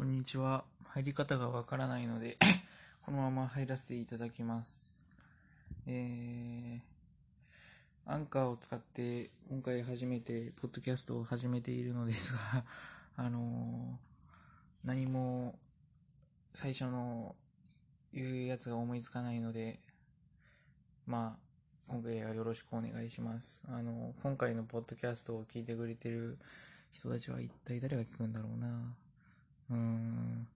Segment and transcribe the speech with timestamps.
[0.00, 0.64] こんにちは。
[0.86, 2.38] 入り方がわからないので
[3.04, 5.04] このまま入らせていただきます。
[5.86, 12.64] えー、アンカーを使って今回初めて、ポッドキャストを始めているのですが
[13.16, 15.58] あのー、何も
[16.54, 17.36] 最初の
[18.14, 19.80] 言うやつが思いつかないので、
[21.06, 23.62] まあ、今回はよろしくお願いします。
[23.68, 26.38] あの、今回のポッドキャストを聞いてくれてる
[26.90, 28.96] 人たちは一体誰が聞くんだろうな。
[29.70, 30.48] うーん。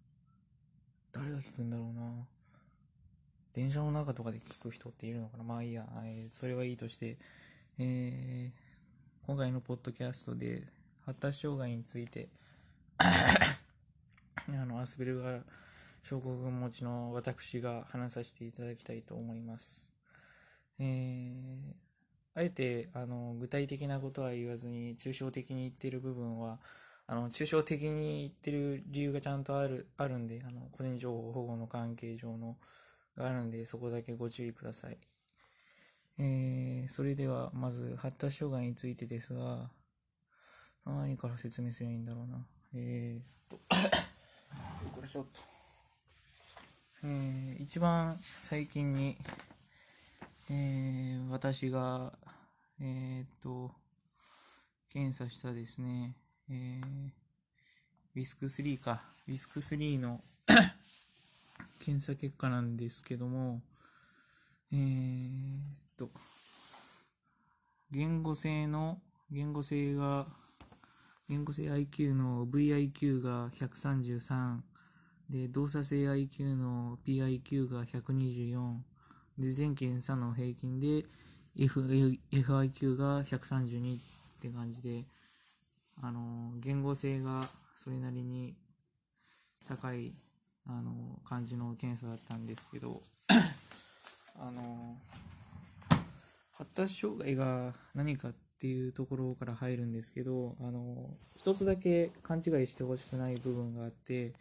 [1.12, 2.26] 誰が聞くんだろうな。
[3.54, 7.16] 電車の中とかで聞く人っているのかなまあいいや、えー、それはいいとして、
[7.78, 10.62] えー、今回のポッドキャストで
[11.06, 12.28] 発達障害について
[12.98, 15.42] あの、アスベルガー
[16.02, 19.90] 症候群持ちの私が話させていただきたいと思います。
[20.78, 21.74] えー、
[22.34, 26.58] あえて、あの、具体的なことは言わずに、抽象的に言っている部分は、
[27.06, 32.56] あの、抽象的に言ってる理由がちゃんとある、あるんで、あの、個人情報保護の関係上の、
[33.16, 34.98] があるんで、そこだけご注意ください。
[36.18, 39.70] えー、それでは、まず、発達障害についてですが、
[40.86, 42.46] 何から説明すればいいんだろうな。
[42.74, 43.58] えーと、
[44.92, 45.40] これちょっと。
[47.02, 49.18] えー、一番最近に、
[50.50, 52.12] えー、私が、
[52.80, 53.72] えー、っと、
[54.90, 56.16] 検査したですね、
[56.50, 57.08] えー、
[58.14, 60.22] ウィスク3か、ウィスク3の
[61.80, 63.62] 検査結果なんですけども、
[64.72, 65.60] えー、
[65.96, 66.10] と、
[67.90, 69.00] 言語性の、
[69.30, 70.26] 言語性が、
[71.28, 74.60] 言語性 IQ の VIQ が133、
[75.30, 78.80] で、動作性 IQ の PIQ が124、
[79.38, 81.04] で、全検査の平均で
[81.56, 84.00] F FIQ が132っ
[84.40, 85.04] て感じで、
[86.02, 88.56] あの、言語性がそれなりに
[89.66, 90.14] 高い、
[90.66, 93.00] あの、感じの検査だったんですけど、
[94.36, 94.96] あの、
[96.52, 104.34] 発達障害が何かっていうところから入るんですけど、あの、一つだけ勘違いしてほしくない部分があって、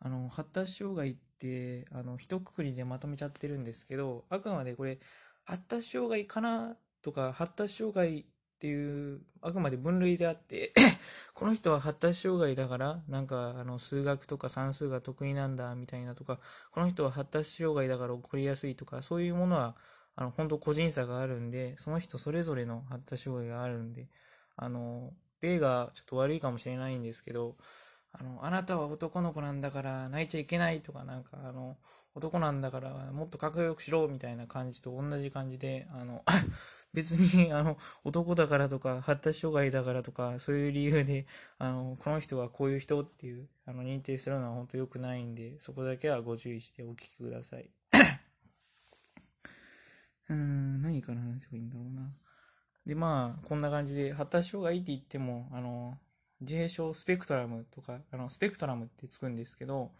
[0.00, 4.98] あの、発達障害って、あの、一括りでまとめちゃってるんですけど、あくまでこれ、
[5.44, 8.26] 発達障害かなとか、発達障害
[8.62, 10.72] っていう、あくまで分類であって
[11.34, 16.38] この人は発達障害だから、なんか、あの、数学とか算数が得意なんだ、みたいなとか、
[16.70, 19.74] この人は発達障害だから起こりやすいとか、そういうものは、
[20.14, 24.06] あの、本当個人差があるんで、その人それぞれの発達障害があるんで、
[24.54, 27.56] あの、例がちょっと悪いかもしれないんですけど、
[28.12, 31.78] あの、あなたは男の子なんだから泣いちゃいけないとか、なんか、あの、
[32.14, 36.22] 男なんだからもっとかっこよくしろみたいな感じと同じ感じで、あの、
[36.92, 37.18] 別に、
[37.52, 41.26] あの、男だからとか、発達障害だからとか、そういう理由で、
[41.58, 47.70] あの、この人はこういう人っていう、あの、認定するのは本当良くないんで、そこだけはご注意してお聞きください。
[50.28, 52.12] うーん、何から話せばいいんだろうな。
[52.84, 55.98] で、まあ、こんな感じで、発達障害って言っても、あの、
[56.40, 59.92] 自閉症スペクトラムとか、あの、スペクトラムってつくんですけど、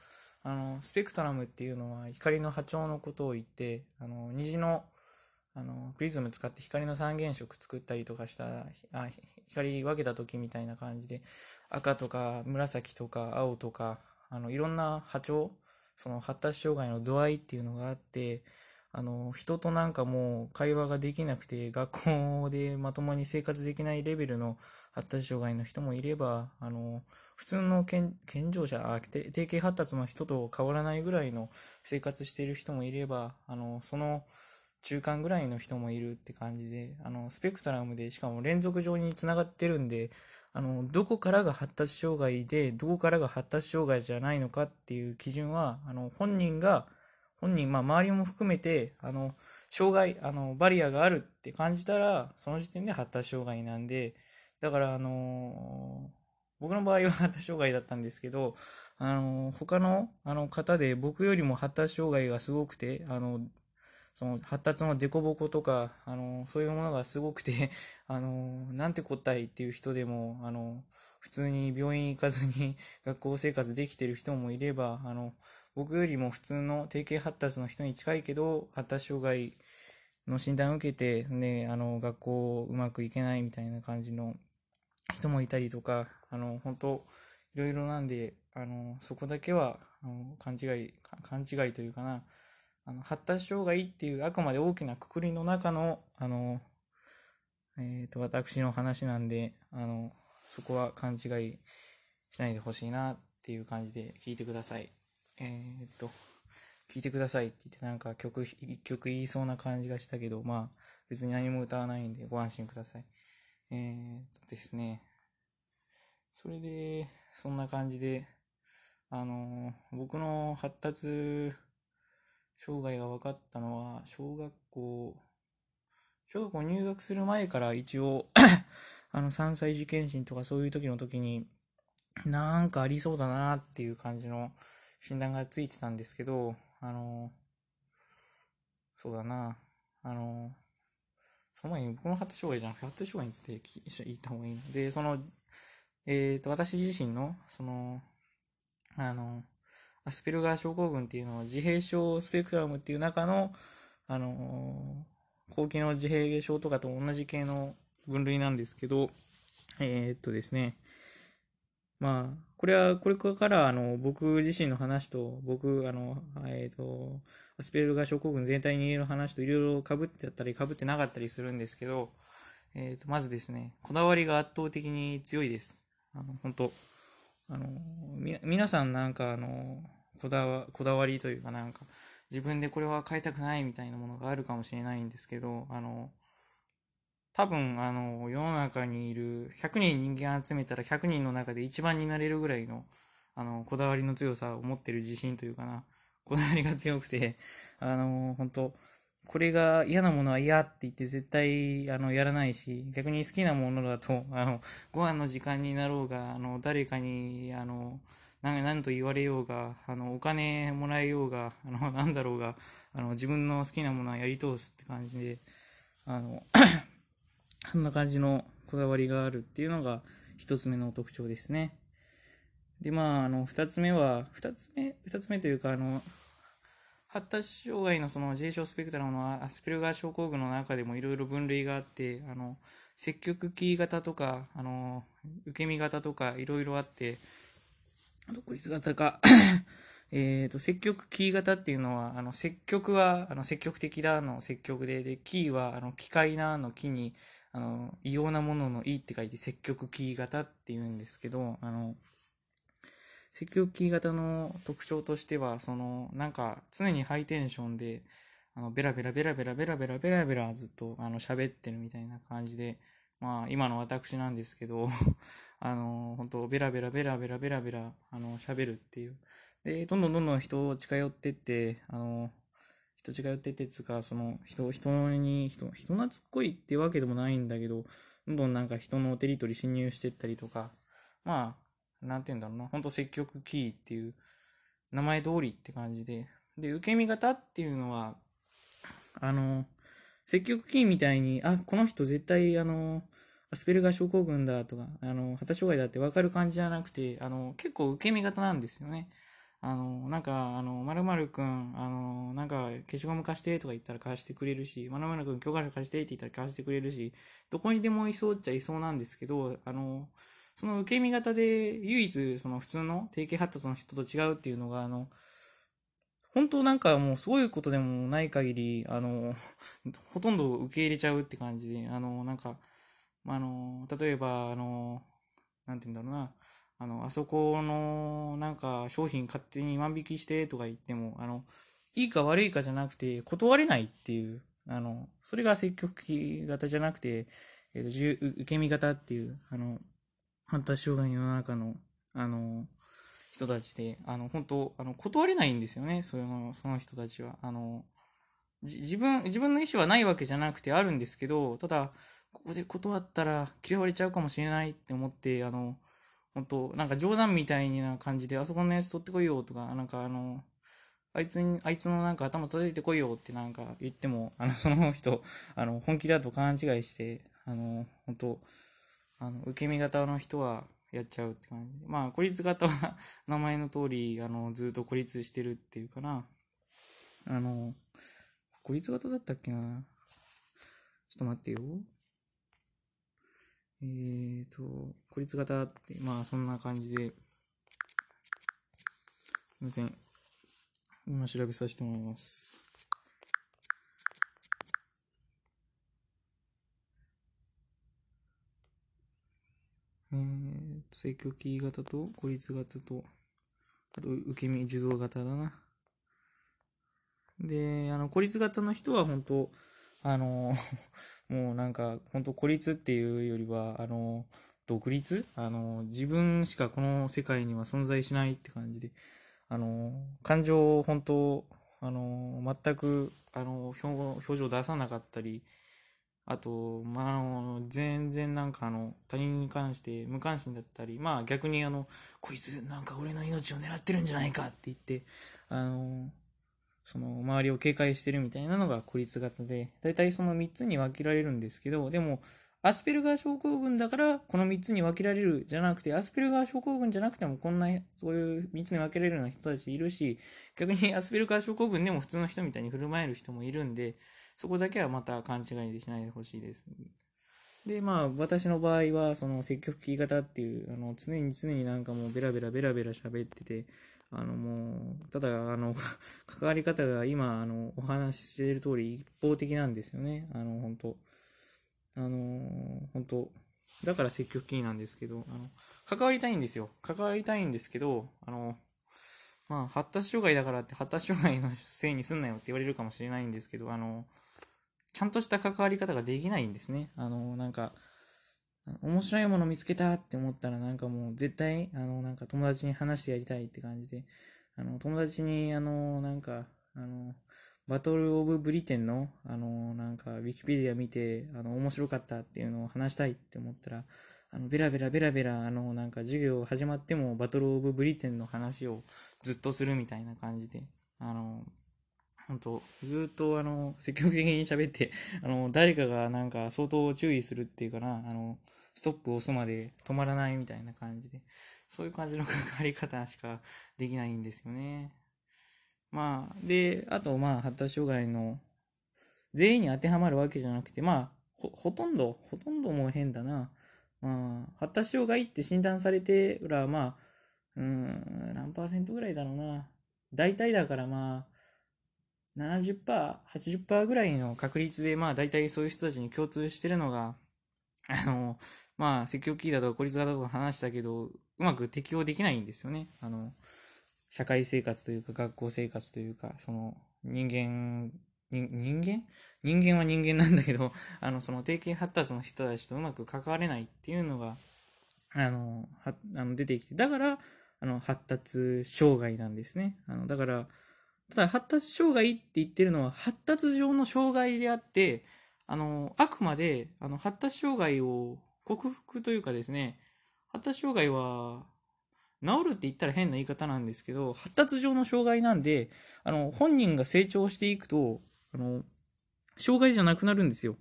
[0.43, 4.85] あの、スペクトラムっていうのは光の波長のことを言って、あの、虹の、
[5.55, 9.09] あの、プリズム使って光の三原色作ったりとかした、あ
[9.49, 11.23] 光分けた時みたいな感じで、
[11.69, 13.99] 赤とか紫とか青とか、
[14.31, 15.51] あの、いろんな波長、
[15.97, 18.43] その発達障害の度合いっていうのがあって、
[18.95, 24.59] あの、人となんかもう会話ができなくて、学校でまともに生活できないレベルの
[24.93, 27.03] 発達障害の人もいれば、あの、
[27.37, 31.49] 普通の健健常者、あ定型発達の人と変わらないぐらいの
[31.83, 34.25] 生活している人もいれば、あの、その
[34.83, 40.11] 中間ぐらいの人もいるって感じで、あの、スペクトラムで、しかも連続上に繋がってるんで、
[40.53, 46.87] あの、どこからが発達障害で、どこからが発達障害じゃないのかっていう基準は、あの、本人が、
[47.41, 49.35] 本人、まあ、周りも含めて、あの、
[49.71, 54.15] 障害、あの、バリアがあるって感じたら、その時点で発達障害なんで、
[54.61, 56.11] だから、あの
[56.61, 58.55] 僕の場合は 発達障害だったんですけど、
[58.99, 63.41] あの他の、あの、方で僕よりも発達障害がすごくて、あの、
[64.15, 67.71] その発達の凸凹とか、あの、そういうものがすごくて、
[68.09, 70.85] あの、なんてこったいっていう人でも、あの、
[71.19, 75.35] 普通に病院行かずに 学校生活できてる人もいれば、あの、
[75.75, 79.57] 僕よりも普通の定型発達の人に近いけど、発達障害
[80.27, 84.37] の診断を受けて、ね、あの、学校うまくいけないみたいな感じの
[85.13, 87.05] 人もいたりとか、あの、本当
[87.55, 92.23] いろいろなんで、あの、そこだけは、あの勘違い、勘違いというかな、
[92.85, 96.61] あの、発達障害っていうあくまで大きなくくりの中の、あの、
[97.79, 100.13] えっ、ー、と、私の話なんで、あの、
[100.45, 101.59] そこは勘違い
[102.31, 104.91] しないでほしいなっていう感じで聞いてください。
[105.39, 106.11] えー、っと、
[106.93, 110.77] 聞いてくださいって言ってなんか曲、一曲言いそうな感じがしたけど、まあ
[111.09, 113.05] 別に何も歌わないんでご安心ください。
[113.71, 115.03] えー、っとですね。
[116.35, 118.27] それで、そんな感じで、
[119.09, 121.53] あの、僕の発達
[122.65, 125.17] 障害が分かったのは、小学校、
[126.29, 128.27] 小学校入学する前から一応
[129.11, 131.49] あの、3歳受験診とかそういう時の時に、
[132.25, 134.53] なんかありそうだなっていう感じの
[135.01, 137.33] 診断がついてたんですけど、あの、
[138.95, 139.57] そうだな、
[140.05, 140.55] あの、
[141.55, 145.19] その前に僕の発達障害じゃなくて発達障害について言った方がいいので、その、
[146.07, 148.01] えっ、ー、と、私自身の、その、
[148.97, 149.43] あの、
[150.05, 153.53] アスペルガー症候群っていうのは自閉症スペクトラムっていう中の、
[154.09, 155.07] あの、
[155.51, 157.75] 後期の自閉症とかと同じ系の
[158.09, 159.11] 分類なんですけど、
[159.79, 160.77] えー、っとですね、
[162.01, 167.21] まあ、これは、これから、あの、僕自身の話と、僕、あの、えっ、ー、と、
[167.59, 172.11] アスペルガー症候群全体に言える話といろいろ被ってあったり被ってなかったりするんですけど、
[172.75, 175.81] えっ、ー、と、まずですね、こだわりが圧倒的に強いです。
[176.13, 176.73] あの、本当
[177.53, 177.67] あの、
[178.17, 179.83] み、皆さんなんかあの、
[180.21, 181.87] こだわ、こだわりというかなんか、
[182.31, 186.11] 自分でこれは変えたくないみたいなものがあるかもしれないんですけど、あの、
[187.35, 192.85] 多分、あの、世の中にいる100人人間集めたら100人の中で一番になれるぐらいの、
[193.35, 195.85] あの、こだわりの強さを持ってる自信というかな、
[196.25, 197.37] こだわりが強くて、
[197.81, 198.75] あの、本当
[199.27, 204.61] これが嫌なものは嫌って言って絶対、あの、やらないし、逆に好きなものだと、あの、
[204.91, 208.01] ご飯の時間になろうが、あの、誰かに、あの、
[208.43, 212.57] 何と言われようが、あの、お金もらえようが、あの、なんだろうが、
[212.93, 215.39] あの、自分の好きなものはやり通すって感じで、
[216.05, 216.43] あの
[217.71, 220.03] そんな感じのこだわりがあるっていうのが
[220.37, 221.79] 一つ目の特徴ですね。
[222.81, 226.03] で、まあ、あの、二つ目は、二つ目、二つ目というか、あの、
[227.13, 232.57] 発達障害のその自閉症スペクトラムのアスペルガー症候群の中でもいろいろ分類があって、あの、
[232.97, 235.05] 積極キー型とか、あの、
[235.45, 237.19] 受け身型とかいろいろあって、
[238.33, 239.21] 独立型か
[240.11, 247.13] えっと、積極キー型っていうのは、あの、積極は、あの、積極的だの積極で、で、キーは、あの、機械なの木に、
[247.53, 251.95] あの、異様なもののいいって書いて積極キー型って言うんですけど、あの、
[253.33, 258.03] 積極キー型の特徴としては、その、なんか、常にハイテンションで、
[258.55, 262.79] あの、ベラベラベラベラベラベラベラベラずっと、あの、喋ってるみたいな感じで、
[263.21, 264.87] まあ、今の私なんですけど、
[265.61, 269.17] あの、本当ベラベラベラベラベラベラ、あの、喋るっていう。
[269.65, 272.33] で、どんどんどんどん人を近寄ってって、あの、
[272.99, 277.85] 人近寄ってってつか、その人、人に、人、人懐っこいってわけでもないんだけど、
[278.27, 280.71] どんどんなんか人のテリトリー侵入してったりとか、
[281.25, 281.62] まあ、
[282.03, 284.15] なんて言うんだろうな、ほんと積極キーっていう、
[284.93, 286.27] 名前通りって感じで、
[286.59, 288.15] で、受け身型っていうのは、
[289.21, 289.65] あの、
[290.27, 293.03] 積極キーみたいに、あ、この人絶対、あの、
[293.51, 299.09] アスペルガー症候群だとか、あの、発達障害だってわかる感じじゃなくて、あの、結構受け身型なんですよね。
[299.63, 307.13] あの、なんか、あの、まるくん、あの、なんか、消しゴム貸してとか言ったら貸してくれるし、まるまるくん教科書貸してって言ったら貸してくれるし、
[307.49, 310.09] どこにでもいそうっちゃいそうなんですけど、あの、
[310.55, 315.09] その受け身型で唯一、その普通の定型発達の人と違うっていうのが、あの、
[316.35, 319.35] 本当なんかもうそういことでもない限り、あの、
[320.07, 322.59] ほとんど受け入れちゃうって感じで、あの、なんか、
[323.27, 325.03] あの、例えば、あの、
[325.67, 326.33] なんて言うんだろうな、
[326.79, 331.45] あの、あそこの、なんか、商品勝手に万引きしてとか言っても、あの、
[331.95, 337.27] いいか悪いかじゃなくて、断れないっていう、あの、それが積極的型じゃなくて、
[337.75, 339.81] えっ、と、受け身型っていう、あの、
[340.53, 341.77] 反対障害の中の、
[342.13, 342.67] あの、
[343.33, 347.39] 人たちで、あの、本当あの、断れないんですよね、その、その人たちは。
[347.41, 347.87] あの、
[348.63, 351.91] 自分、自分の意思はないわけじゃなくてあるんですけど、ただ、
[352.35, 355.79] ここで断ったら嫌われちゃうかもしれないって思って、あの、
[356.35, 360.45] 本当なんか冗談みたいな感じで、あそこのやつ取ってこいよとか、なんかあの、
[361.15, 365.23] あいつに、あいつのなんか頭叩いてこいよってなんか言っても、あの、その人、
[365.55, 368.41] あの、本気だと勘違いして、あの、本当
[369.23, 371.87] あの、受け身型の人はやっちゃうって感じ。
[371.87, 372.97] まあ、孤立型は
[373.29, 376.27] 名前の通り、あの、ずっと孤立してるっていうかな。
[377.27, 377.73] あの、
[378.65, 379.85] 孤立型だったっけな
[381.09, 381.61] ちょっと待ってよ。
[383.81, 387.13] えーと、孤立型って、まあそんな感じで、す
[389.61, 389.97] いません。
[391.07, 392.62] 今調べさせてもらいます。
[400.13, 403.05] えーと、積極キー型と孤立型と、
[403.97, 405.53] あと、受け身受動型だな。
[407.41, 409.51] で、あの、孤立型の人は本当
[410.03, 410.55] あの、
[411.29, 414.27] もうなんか、本当孤立っていうよりは、あの、
[414.67, 415.27] 独立？
[415.35, 418.93] あの、自分しかこの世界には存在しないって感じで、
[419.49, 419.93] あの、
[420.23, 421.47] 感情を本当、
[421.81, 425.45] あの、全く、あの、表情出さなかったり、
[426.25, 431.89] あと、まあ、あの、全然なんかあの、他人に関して無関心だったり、まあ逆にあの、
[432.21, 435.05] こいつなんか俺の命を狙ってるんじゃないかって言って、
[435.49, 436.11] あの、
[436.85, 442.21] その周りを警戒してるみたいなのが孤立型で、大体その3つに分けられるんですけど、でも、
[442.65, 450.19] アスペルガー症候群だから、この3つに分けられるじゃなくて、アスペルガー症候群じゃなくても、こんな、そういう3つに分けられるような人たちいるし、
[450.57, 453.97] 逆にアスペルガー症候群でも普通の人みたいに振る舞える人もいるんで、
[454.43, 456.65] そこだけはまた勘違いでしないでほしいです。
[457.65, 463.67] で、まあ、私の場合は、その積極的型っていう、あの、常に常になんかもうベラベラベラベラ喋ってて、
[464.11, 465.77] あのもう、ただ、あの、
[466.27, 470.29] 関わり方が今、あの、お話ししている通り一方的なんですよね。
[470.35, 470.97] あの、本当
[471.95, 473.31] あの、本当
[473.85, 475.53] だから積極的なんですけど、あの、
[475.87, 476.71] 関わりたいんですよ。
[476.83, 478.59] 関わりたいんですけど、あの、
[479.49, 484.05] まあ、発達障害だからって発達障害のせいにすんなよって言われるかもしれないんですけど、あの、
[484.93, 486.91] ちゃんとした関わり方ができないんですね。
[486.97, 487.73] あの、なんか、
[488.81, 494.05] 面白いもの見つけたって思ったらなんかもう絶対、あの、なんか友達に話してやりたいって感じで、
[494.57, 496.47] あの、友達に、あの、なんか、
[496.77, 497.15] あの、
[497.67, 503.85] バトルオブブリテンの、あの、なんか、ウィキペディア見て、あの、面白かったっていうのを話したいって思ったら、
[504.31, 508.83] あの、ベラベラベラベラ、あの、なんか授業始まってもバトルオブブリテンの話を
[509.23, 510.63] ずっとするみたいな感じで、
[510.99, 511.45] あの、
[512.33, 514.91] 本当ずっとあの、積極的に喋って、
[515.23, 518.39] あの、誰かがなんか相当注意するっていうかな、あの、
[518.75, 521.21] ストップを押すまで止まらないみたいな感じで、
[521.69, 523.43] そういう感じの関わり方しか
[523.77, 524.93] できないんですよね。
[525.91, 528.41] まあ、で、あとまあ、発達障害の
[529.35, 533.51] 全員に当てはまるわけじゃなくて、まあ、ほ、とんど、ほとんども変だな。
[534.01, 537.03] まあ、発達障害って診断されてら、まあ、
[537.57, 539.67] うん、何パーセントぐらいだろうな。
[540.15, 541.32] 大体だからまあ、
[542.37, 547.17] 70%、80%ぐらいの確率で、まあ大体そういう人たちに共通してるのが、
[547.89, 548.39] あの、
[548.79, 552.89] まあ積極的だとか孤立型とか話したけど、うまく適応できないんですよね。
[553.01, 553.35] あの、
[554.11, 557.91] 社会生活というか学校生活というか、その人間、
[558.31, 559.05] 人間？
[559.43, 564.39] 人間は人間なんだけど、 あの、その定型発達の人たちとうまく関われないっていうのが、
[565.15, 567.19] あの、はあの出てきて、だから、
[567.61, 569.77] あの、発達障害なんですね。
[569.87, 570.49] あの、だから、
[571.15, 575.05] ただ発達障害って言ってるのは発達上の障害であって、
[575.47, 579.79] あの、あくまで、あの、発達障害を克服というかですね、
[580.29, 581.43] 発達障害は、
[582.25, 585.69] 治るって言ったら変な言い方なんですけど、発達上の障害なんで、
[586.03, 588.01] あの、本人が成長していくと、
[588.33, 588.63] あの、
[589.37, 590.57] 障害じゃなくなるんですよ。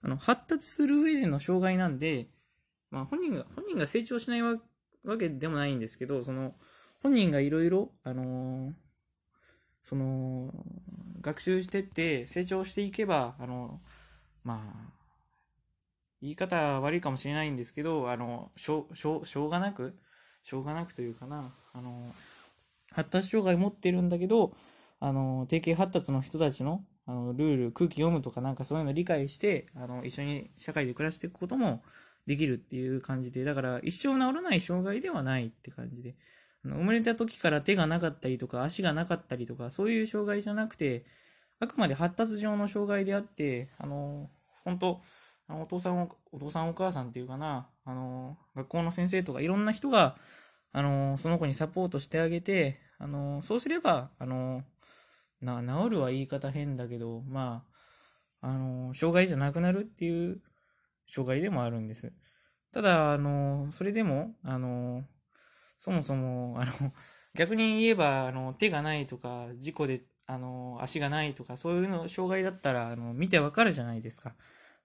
[0.00, 2.28] あの、発達する上での障害なんで、
[2.90, 4.56] まあ本人が、本人が成長しないわ
[5.18, 6.54] けでもないんですけど、その、
[7.02, 8.89] 本人がいろいろ、あのー
[9.82, 10.52] その、
[11.20, 13.80] 学習してって成長していけば、あの、
[14.44, 15.00] まあ、
[16.22, 19.96] 言い方悪いかもしれないんですけど、あの、しょう、しょ、しょうがなく、
[20.42, 22.06] しょうがなくというかな、あの、
[22.92, 24.52] 発達障害持ってるんだけど、
[25.00, 31.82] あの、定型発達の人たちの、あの、ルール、空気読むとかなんかそういうの理解して、あの、一緒に社会で暮らしていくことも
[32.26, 36.16] できるっていう感じで、だから一生治らない障害ではないって感じで、
[36.64, 41.04] 生まれた時から手がなかったりとか足がなかったりとかそういう障害じゃなくて
[41.58, 44.28] あくまで発達上の障害であってあの
[44.64, 45.00] 本当
[45.48, 50.16] お父さんお父さんお母さんっていうかなあの学校の先生とかいろんな人が
[50.72, 54.62] あのその子にサポートしてあげてあのそうすればあの
[55.40, 57.64] な治るは言い方変だけどま
[58.42, 60.40] ああの障害じゃなくなるっていう
[61.06, 62.12] 障害でもあるんです。
[62.72, 65.04] ただあのそれでもあの
[65.80, 66.72] そもそも、あの、
[67.34, 74.36] 逆に言えば、あの、手がないとか、事故で、あの、足がないとか、そういうの、障害だったら、あの、見てわかるじゃないですか。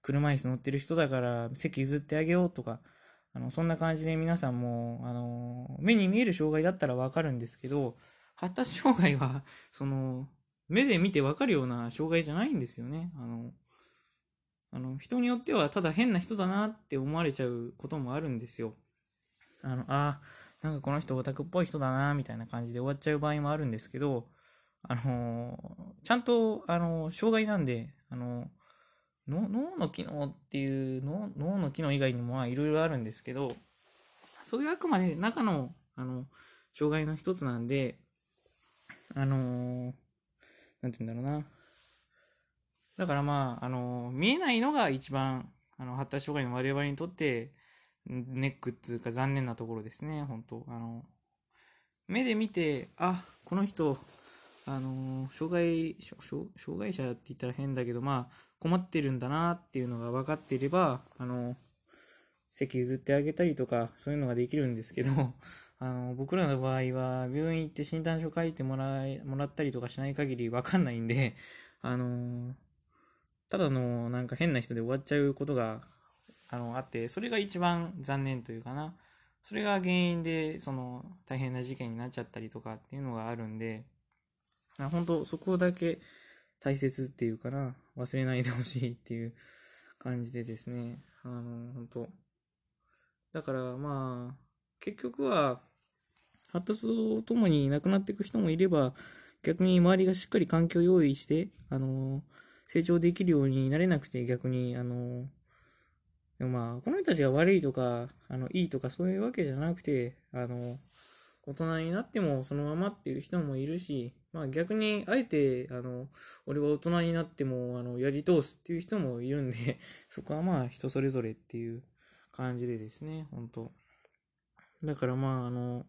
[0.01, 2.79] 車椅子乗ってる人だから、席譲ってあげようとか、
[3.33, 7.97] あの、そんな感じで皆さんも、あの、目に見える障害だったらわかるんですけど、
[8.37, 10.29] 発達障害は、 その、
[10.69, 13.11] 目で見てわかるような障害じゃないんですよね。
[13.17, 13.53] あの、
[14.71, 18.75] あの、人によってはただ変な人だなって思われちゃうこともあるんですよ。
[19.65, 20.21] あの、あ、
[20.65, 24.25] なんかこの人オタクっぽい人だなみたいな感じで終わっちゃう場合もあるんですけど、
[24.81, 28.47] あのー、ちゃんと、あのー、障害なんで、あのー、
[29.27, 33.55] 脳の機能っていう脳、の機能以外にもいろいろあるんですけど、
[34.43, 36.25] そういうあくまで中の、あの、
[36.73, 37.99] 障害の一つなんで、
[39.13, 39.93] あのー、
[40.81, 41.45] なんて言うんだろうな。
[42.97, 47.53] だからまあ、あの、見えないのが一番、あの、発達障害の我々にとって、
[48.07, 50.65] ネックっていうか残念なところですね、本当。
[50.67, 51.03] あの、
[52.07, 53.97] 目で見て、あ、この人、
[54.67, 61.55] あの障害、障害者って言ったら変だけど、まあ、困ってるんだなっていうのが分かっていれば、あの
[62.51, 65.11] 席譲ってあげたりとか、そういうのができるんですけど、
[65.79, 71.35] あの、僕らの場合は、病院行って診断書書いてもらい、もらったりとかしない限りわかんないんで、
[71.81, 72.55] あの
[73.49, 75.81] ただのなんか変な人で終わっちゃうことが、
[76.55, 78.95] あの、あって、それが一番残念というかな。
[79.43, 83.83] それが原因で、その、大変な事件になっちゃったりとかっていうのがあるんで、
[84.79, 85.99] あ本当そこだけ
[86.59, 89.33] 大切っていうかな、忘れないでほしいっていう
[89.99, 92.07] 感じでですね、あの、本当。
[93.33, 94.35] だからまあ、
[94.79, 95.61] 結局は、
[96.51, 98.93] 発達とともに亡くなっていく人もいれば、
[99.43, 102.23] 逆に周りがしっかり環境を用意して、あの、
[102.65, 105.27] 成長できるようになれなくて、逆に、あの、
[106.37, 110.79] でもまあ、この人たちが悪いとか、あの、いいとかそういうわけじゃなくて、あの、
[111.47, 116.07] 大人になってもそのままっていう人もいるし、まあ逆に、あえて、あの、
[116.45, 121.83] 俺は大人になっても、あの、やり通すっていう人もいるんで、 そこはまあ人それぞれっていう
[122.31, 123.71] 感じでですね、本当。
[124.83, 125.85] だからまあ、あの、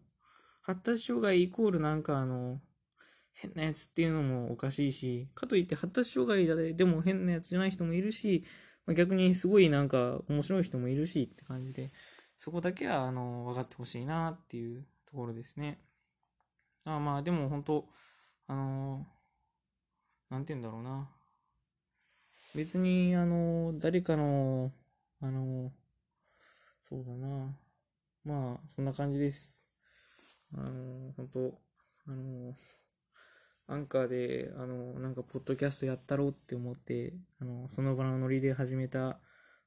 [0.61, 2.61] 発達障害イコールなんかあの、
[3.33, 8.43] 変なやつっていうのもおかしいし、かといって発達障害だでも変なやつじゃない人もいるし、
[8.87, 11.89] まあ、逆にすごいなんか面白い人もいるしって感じで、
[12.37, 15.79] そこだけはあの、分かってほしいなっていうところですね。
[16.85, 17.85] あまあでも本当
[18.47, 19.05] あの
[20.29, 21.09] なんて言うんだろうな。
[22.55, 24.71] 別にあの、誰かの、
[25.21, 25.71] あの
[26.81, 27.57] そうだな。
[28.23, 29.67] まあ、そんな感じです。
[30.53, 31.59] あの、本当
[32.07, 32.55] あの、
[33.67, 39.19] アンカーで、あの、なんか、ポッドキャストやったろうって思って、あの、その場のノリで始めた、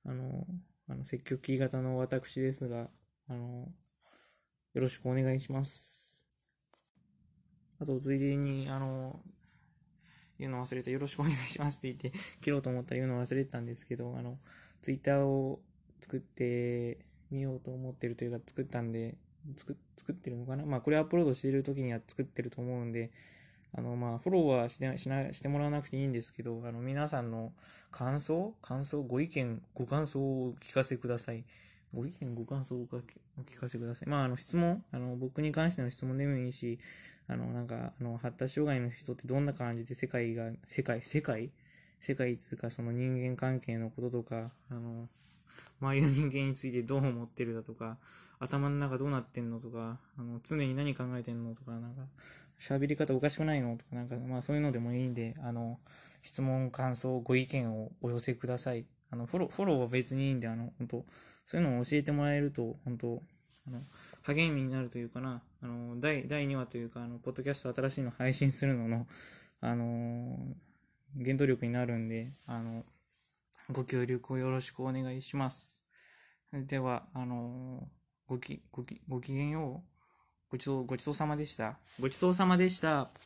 [0.05, 0.47] あの、
[0.89, 2.89] あの積極的型の私ですが、
[3.29, 3.69] あの、
[4.75, 6.27] よろしくお願いします。
[7.79, 9.21] あと、ついでに、あの、
[10.39, 14.39] 言うの忘れて、よろしくお願いしますって言って、切ろうと思ったら言うの忘れてたんですけど、あの、
[14.83, 15.61] ツイッターを
[16.01, 19.17] 作って、見ようと思ってるというか作ったんで、
[19.57, 20.67] 作作ってるのかな？
[20.67, 23.13] まあこれアップロードしてる時には作ってると思うんで、
[23.75, 27.53] あのまあフォローはしてしなしてもらわなくていいんですけど、あの皆さんの
[27.91, 31.45] 感想感想ご意見、ご感想をお聞かせください。
[31.93, 32.85] ご意見、ご感想をお
[33.43, 34.09] 聞かせください。
[34.09, 36.79] まああの質問、あの僕に関しての質問でもいいし、
[37.29, 41.51] あのなんかあの発達障害の人ってどんな感じで世界が、世界、世界
[42.01, 45.07] 世界つうかその人間関係のこととか、あの、
[45.81, 47.99] 周りの人間についてどう思ってるだとか、
[48.39, 52.03] 頭の中どうなってんのとか、あの常に何考えてんのとか、なんか、
[52.61, 53.77] 喋り方おかしくないの？
[53.77, 55.81] とか、なんか、まあそういうのでもいいんで、あの、
[56.23, 58.87] 質問、感想、ご意見をお寄せください。
[59.11, 61.05] あの、フォロー、フォローは別にいいんで、あの、本当
[61.47, 63.23] そういうのを教えてもらえると、本当
[63.67, 63.81] あの、
[64.23, 69.07] 励みになるというかな、あの、第、第2話というか、あの、ポッドキャスト新しいの配信するのの、
[69.63, 70.39] あの
[71.23, 72.85] 原動力になるんで、あの、
[73.71, 75.83] ご協力をよろしくお願いします。
[76.53, 77.89] では、あの
[78.27, 79.90] ごき、ごき、ごきげんよう。
[80.51, 81.79] ごちそう、ごちそうさまでした。
[82.01, 83.11] ごちそうさまでした。